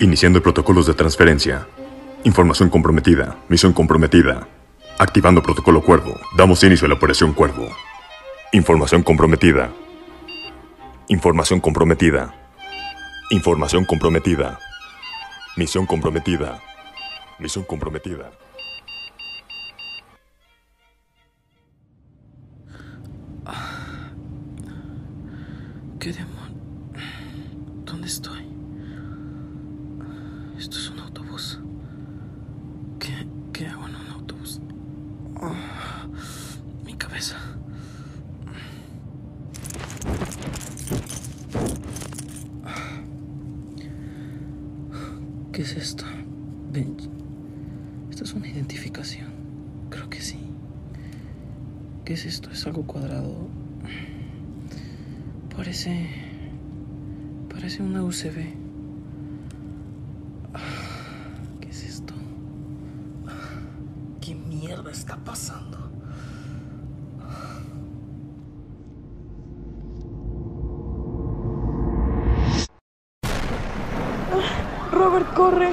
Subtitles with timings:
[0.00, 1.68] Iniciando protocolos de transferencia.
[2.24, 3.36] Información comprometida.
[3.48, 4.48] Misión comprometida.
[4.98, 6.18] Activando protocolo Cuervo.
[6.36, 7.68] Damos inicio a la operación Cuervo.
[8.52, 9.70] Información comprometida.
[11.08, 12.34] Información comprometida.
[13.30, 14.58] Información comprometida.
[15.56, 16.60] Misión comprometida.
[17.38, 18.32] Misión comprometida.
[26.00, 27.84] ¿Qué demon?
[27.84, 28.44] ¿Dónde estoy?
[30.58, 31.60] Esto es un autobús.
[32.98, 34.60] ¿Qué, qué hago en un autobús?
[36.84, 37.36] Mi cabeza.
[45.52, 46.04] ¿Qué es esto?
[46.72, 47.08] Bench.
[48.10, 49.28] Esto es una identificación.
[49.90, 50.38] Creo que sí.
[52.04, 52.50] ¿Qué es esto?
[52.50, 53.48] Es algo cuadrado.
[55.56, 56.08] Parece.
[57.48, 58.34] Parece una UCB.
[61.60, 62.14] ¿Qué es esto?
[64.84, 65.78] ¿Qué mierda está pasando?
[74.92, 75.72] Robert, corre.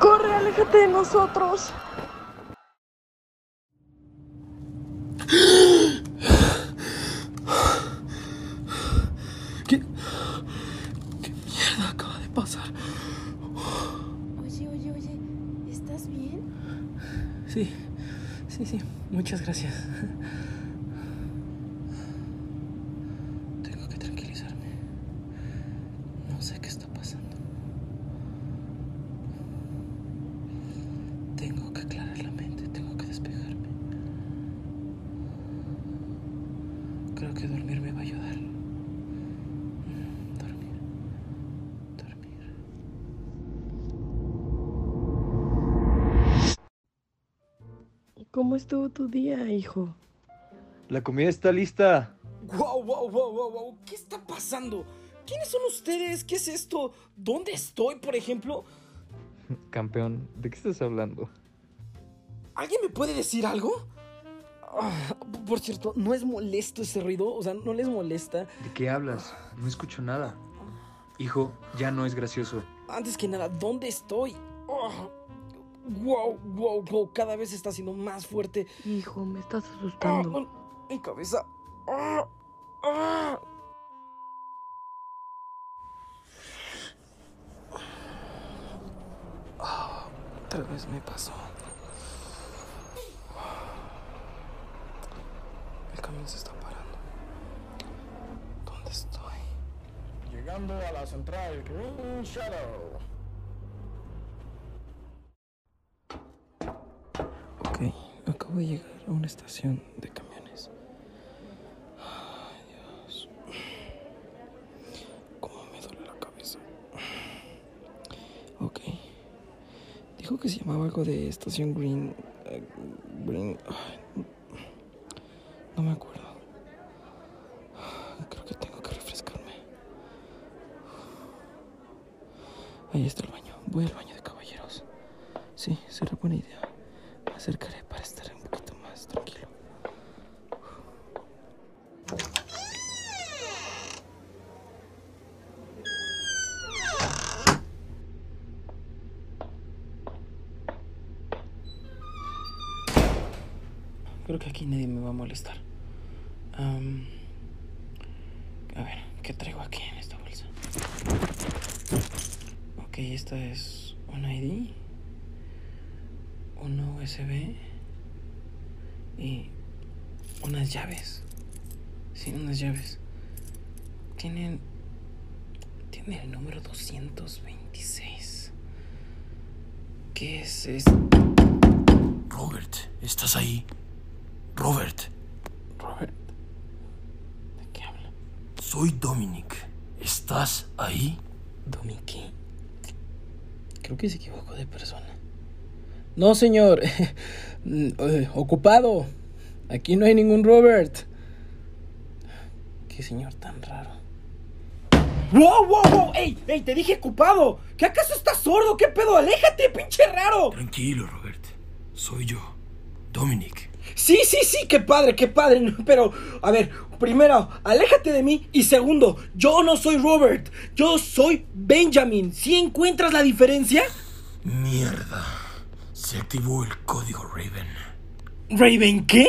[0.00, 1.72] Corre, aléjate de nosotros.
[9.68, 9.80] ¿Qué.
[11.22, 12.64] ¿Qué mierda acaba de pasar?
[14.42, 15.18] Oye, oye, oye,
[15.70, 16.42] ¿estás bien?
[17.46, 17.70] Sí,
[19.10, 19.74] Muchas gracias.
[23.62, 24.72] Tengo que tranquilizarme.
[26.30, 27.36] No sé qué está pasando.
[31.36, 33.68] Tengo que aclarar la mente, tengo que despejarme.
[37.14, 38.36] Creo que dormir me va a ayudar.
[39.86, 40.80] Mm, Dormir.
[41.98, 42.54] Dormir.
[48.32, 49.94] ¿Cómo estuvo tu día, hijo?
[50.88, 52.16] La comida está lista.
[52.46, 53.78] Wow, wow, wow, wow, wow.
[53.84, 54.86] ¿Qué está pasando?
[55.26, 56.24] ¿Quiénes son ustedes?
[56.24, 56.94] ¿Qué es esto?
[57.14, 58.64] ¿Dónde estoy, por ejemplo?
[59.70, 61.28] Campeón, ¿de qué estás hablando?
[62.54, 63.86] ¿Alguien me puede decir algo?
[64.62, 65.14] Ah,
[65.46, 67.34] por cierto, ¿no es molesto ese ruido?
[67.34, 68.46] O sea, ¿no les molesta?
[68.64, 69.36] ¿De qué hablas?
[69.58, 70.34] No escucho nada.
[71.18, 72.64] Hijo, ya no es gracioso.
[72.88, 74.34] Antes que nada, ¿dónde estoy?
[74.70, 75.06] Ah,
[75.84, 77.10] wow, wow, wow.
[77.12, 78.66] Cada vez está siendo más fuerte.
[78.84, 80.38] Hijo, me estás Ah, asustando.
[80.38, 81.44] ah, mi cabeza.
[81.88, 82.26] Ah,
[82.82, 83.40] ah.
[89.58, 90.06] Ah,
[90.46, 91.32] Otra vez me pasó.
[95.94, 96.98] El camión se está parando.
[98.66, 99.38] ¿Dónde estoy?
[100.30, 102.98] Llegando a la central Green Shadow.
[107.60, 107.78] Ok,
[108.28, 110.70] acabo de llegar a una estación de camiones.
[111.98, 112.62] Ay,
[113.06, 113.28] Dios.
[115.40, 116.58] Cómo me duele la cabeza.
[118.60, 118.80] Ok.
[120.18, 122.14] Dijo que se llamaba algo de estación Green.
[122.46, 122.62] eh,
[123.26, 123.56] Green.
[125.76, 126.22] no me acuerdo.
[128.30, 129.52] Creo que tengo que refrescarme.
[132.92, 133.54] Ahí está el baño.
[133.66, 134.84] Voy al baño de caballeros.
[135.54, 136.60] Sí, será buena idea.
[137.26, 139.48] Me acercaré para estar un poquito más tranquilo.
[154.32, 155.58] Creo que aquí nadie me va a molestar.
[156.54, 156.78] A
[158.82, 160.46] ver, ¿qué traigo aquí en esta bolsa?
[162.78, 164.70] Ok, esta es un ID,
[166.62, 167.56] un USB
[169.18, 169.50] y
[170.42, 171.22] unas llaves.
[172.14, 172.98] Sí, unas llaves.
[174.16, 174.60] Tienen.
[175.90, 178.50] Tiene el número 226.
[180.14, 180.98] ¿Qué es esto?
[182.30, 183.66] Robert, ¿estás ahí?
[184.62, 185.08] Robert,
[185.76, 186.12] Robert.
[187.58, 188.12] ¿De qué habla?
[188.60, 189.56] soy Dominic.
[190.00, 191.18] ¿Estás ahí?
[191.66, 192.30] Dominique.
[193.82, 195.08] Creo que se equivocó de persona.
[196.16, 196.80] No, señor.
[197.64, 199.06] Eh, Ocupado.
[199.68, 201.06] Aquí no hay ningún Robert.
[202.88, 203.90] Qué señor tan raro.
[205.32, 206.12] ¡Wow, wow, wow!
[206.14, 206.60] ¡Ey, ey!
[206.62, 207.60] Te dije ocupado.
[207.76, 208.76] ¿Qué acaso estás sordo?
[208.76, 209.16] ¿Qué pedo?
[209.16, 210.50] ¡Aléjate, pinche raro!
[210.50, 211.44] Tranquilo, Robert.
[211.94, 212.40] Soy yo,
[213.12, 213.71] Dominic.
[213.94, 215.60] Sí, sí, sí, qué padre, qué padre.
[215.60, 216.12] no, Pero,
[216.42, 218.48] a ver, primero, aléjate de mí.
[218.52, 220.50] Y segundo, yo no soy Robert.
[220.74, 222.32] Yo soy Benjamin.
[222.32, 223.82] ¿Sí encuentras la diferencia?
[224.44, 225.24] Mierda.
[225.92, 227.66] Se activó el código Raven.
[228.50, 229.26] ¿Raven qué?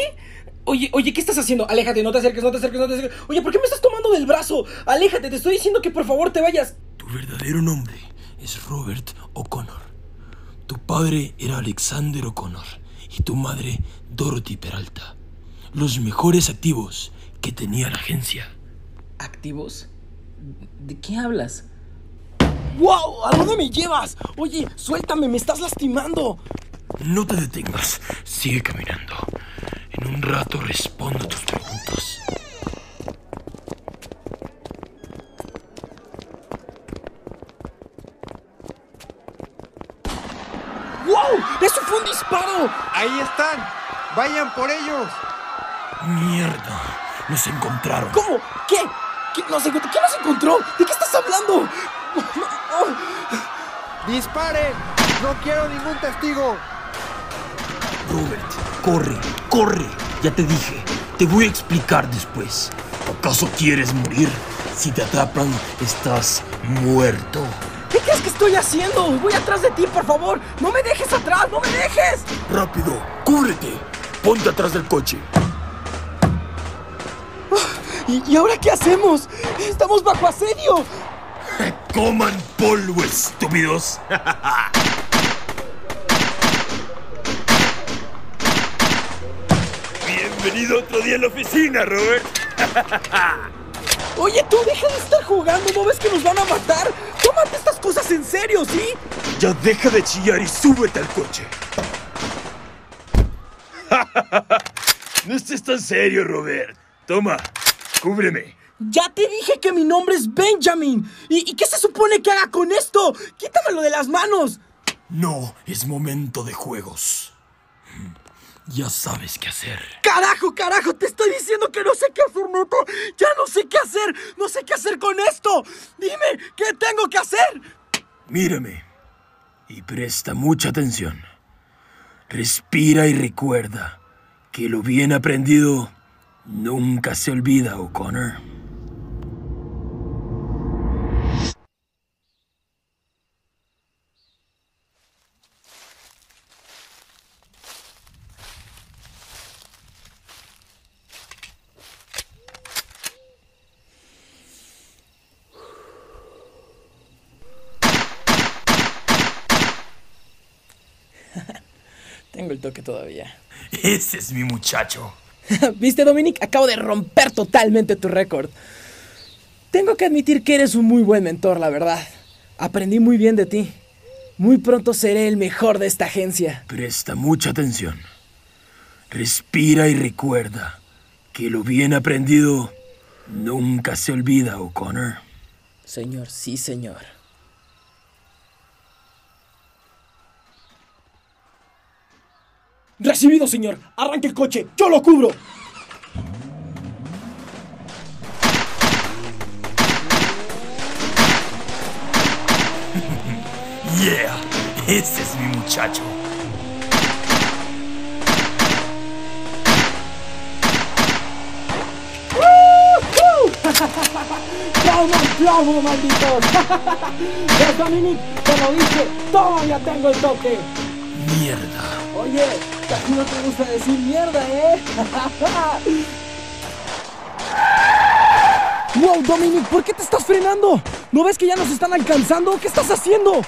[0.66, 1.70] Oye, oye, ¿qué estás haciendo?
[1.70, 3.20] Aléjate, no te acerques, no te acerques, no te acerques.
[3.28, 4.66] Oye, ¿por qué me estás tomando del brazo?
[4.86, 6.76] Aléjate, te estoy diciendo que por favor te vayas.
[6.98, 7.96] Tu verdadero nombre
[8.42, 9.82] es Robert O'Connor.
[10.68, 12.83] Tu padre era Alexander O'Connor
[13.18, 13.80] y tu madre
[14.10, 15.16] Dorothy Peralta.
[15.74, 17.12] Los mejores activos
[17.42, 18.50] que tenía la agencia.
[19.18, 19.90] ¿Activos?
[20.80, 21.66] ¿De qué hablas?
[22.78, 23.26] ¡Wow!
[23.26, 24.18] ¿A dónde me llevas?
[24.38, 26.40] Oye, suéltame, me estás lastimando.
[27.04, 29.16] No te detengas, sigue caminando.
[29.92, 31.33] En un rato respondo tus
[42.94, 43.68] Ahí están.
[44.16, 45.08] Vayan por ellos.
[46.06, 46.82] Mierda,
[47.30, 48.12] nos encontraron.
[48.12, 48.40] ¿Cómo?
[48.68, 48.78] ¿Qué?
[49.34, 49.92] ¿Qué nos, encontró?
[49.92, 50.58] ¿Qué nos encontró?
[50.78, 51.68] ¿De qué estás hablando?
[54.08, 54.74] Disparen.
[55.24, 56.58] No quiero ningún testigo.
[58.12, 59.18] Robert, corre,
[59.50, 59.86] corre.
[60.22, 60.84] Ya te dije,
[61.18, 62.70] te voy a explicar después.
[63.20, 64.30] ¿Acaso quieres morir?
[64.76, 65.48] Si te atrapan,
[65.82, 67.46] estás muerto.
[68.04, 69.12] ¿Qué crees que estoy haciendo?
[69.22, 70.38] Voy atrás de ti, por favor.
[70.60, 72.22] No me dejes atrás, no me dejes.
[72.52, 73.78] Rápido, cúbrete.
[74.22, 75.18] Ponte atrás del coche.
[78.08, 79.30] ¿Y, y ahora qué hacemos?
[79.58, 80.84] Estamos bajo asedio.
[81.94, 84.02] Coman polvo, estúpidos.
[90.08, 92.26] Bienvenido otro día a la oficina, Robert.
[94.18, 95.72] Oye, tú deja de estar jugando.
[95.74, 96.92] ¿No ves que nos van a matar?
[97.24, 98.82] Tómate cosas en serio, ¿sí?
[99.40, 101.46] Ya deja de chillar y súbete al coche.
[105.28, 106.78] no estés tan serio, Robert.
[107.06, 107.36] Toma,
[108.02, 108.56] cúbreme.
[108.80, 111.10] Ya te dije que mi nombre es Benjamin.
[111.28, 113.14] ¿Y, y qué se supone que haga con esto?
[113.36, 114.62] Quítamelo de las manos.
[115.10, 117.34] No es momento de juegos.
[118.68, 119.80] Ya sabes qué hacer.
[120.02, 122.78] Carajo, carajo, te estoy diciendo que no sé qué hacer, neta.
[123.18, 124.16] Ya no sé qué hacer.
[124.38, 125.64] No sé qué hacer con esto.
[125.98, 127.62] Dime, ¿qué tengo que hacer?
[128.30, 128.84] Mírame
[129.68, 131.22] y presta mucha atención.
[132.30, 134.00] Respira y recuerda
[134.52, 135.92] que lo bien aprendido
[136.46, 138.53] nunca se olvida, O'Connor.
[162.34, 163.38] Tengo el toque todavía.
[163.84, 165.14] Ese es mi muchacho.
[165.76, 166.42] ¿Viste, Dominic?
[166.42, 168.50] Acabo de romper totalmente tu récord.
[169.70, 172.06] Tengo que admitir que eres un muy buen mentor, la verdad.
[172.58, 173.72] Aprendí muy bien de ti.
[174.40, 176.64] Muy pronto seré el mejor de esta agencia.
[176.68, 178.00] Presta mucha atención.
[179.12, 180.80] Respira y recuerda
[181.34, 182.74] que lo bien aprendido
[183.28, 185.18] nunca se olvida, O'Connor.
[185.86, 186.98] Señor, sí, señor.
[193.04, 193.78] Recibido, señor.
[193.98, 194.68] Arranque el coche.
[194.78, 195.30] Yo lo cubro.
[204.04, 204.36] Yeah,
[204.86, 206.02] ese es mi muchacho.
[214.86, 216.20] ¡Toma el plomo, malditos!
[217.60, 218.18] ¡Ves, Dominic?
[218.44, 219.08] Te lo dije.
[219.32, 220.58] ¡Toma, ya tengo el toque!
[221.40, 221.84] Mierda.
[222.20, 222.46] Oye,
[222.88, 224.82] casi no te gusta decir mierda, ¿eh?
[228.96, 229.66] ¡Wow, Dominic!
[229.68, 230.80] ¿Por qué te estás frenando?
[231.12, 232.60] ¿No ves que ya nos están alcanzando?
[232.60, 233.42] ¿Qué estás haciendo?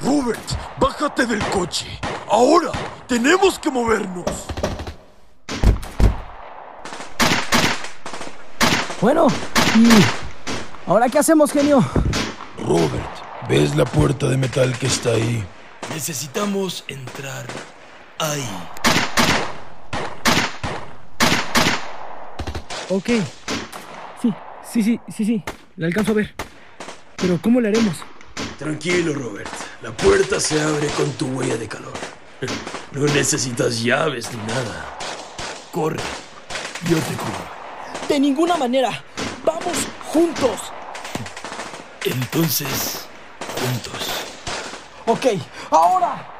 [0.00, 0.40] Robert,
[0.78, 1.86] bájate del coche.
[2.28, 2.72] Ahora,
[3.06, 4.24] tenemos que movernos.
[9.00, 9.28] Bueno,
[9.76, 9.88] ¿y
[10.90, 11.84] ahora qué hacemos, genio?
[12.58, 13.15] Robert,
[13.48, 15.44] ¿ves la puerta de metal que está ahí?
[15.94, 17.46] Necesitamos entrar
[18.18, 18.48] ahí.
[22.88, 23.06] Ok.
[24.20, 24.34] Sí,
[24.72, 25.44] sí, sí, sí, sí.
[25.76, 26.34] La alcanzo a ver.
[27.16, 27.96] Pero ¿cómo le haremos?
[28.58, 29.50] Tranquilo, Robert.
[29.82, 31.92] La puerta se abre con tu huella de calor.
[32.92, 34.96] No necesitas llaves ni nada.
[35.70, 36.00] Corre.
[36.88, 38.08] Yo te cubro.
[38.08, 39.04] De ninguna manera.
[39.44, 40.72] Vamos juntos.
[42.04, 43.05] Entonces,
[43.60, 44.10] juntos.
[45.06, 45.26] Ok,
[45.70, 46.32] ahora.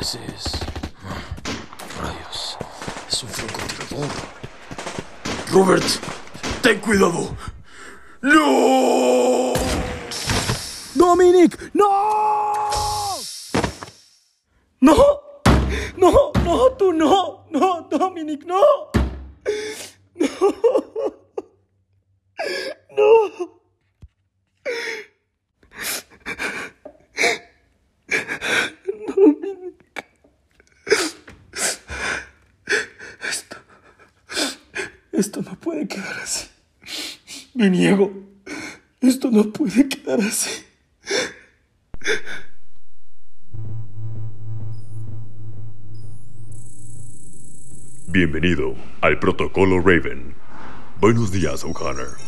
[0.00, 0.44] Ese es.
[2.00, 2.58] Rayos.
[3.08, 4.08] Es un francotirador.
[5.52, 5.84] Robert,
[6.62, 7.36] ten cuidado.
[8.22, 9.52] ¡No!
[10.94, 11.70] ¡Dominic!
[11.74, 13.16] ¡No!
[14.80, 14.96] ¡No!
[15.96, 16.32] ¡No!
[16.44, 16.72] ¡No!
[16.78, 17.46] ¡Tú no!
[17.50, 17.82] ¡No!
[17.90, 18.60] ¡Dominic, no!
[20.14, 20.26] ¡No!
[22.96, 23.60] ¡No!
[29.14, 30.06] Dominic.
[33.28, 33.56] Esto.
[35.12, 36.48] Esto no puede quedar así.
[37.64, 38.12] Me niego.
[39.00, 40.50] Esto no puede quedar así.
[48.06, 50.34] Bienvenido al Protocolo Raven.
[51.00, 52.18] Buenos días, O'Connor.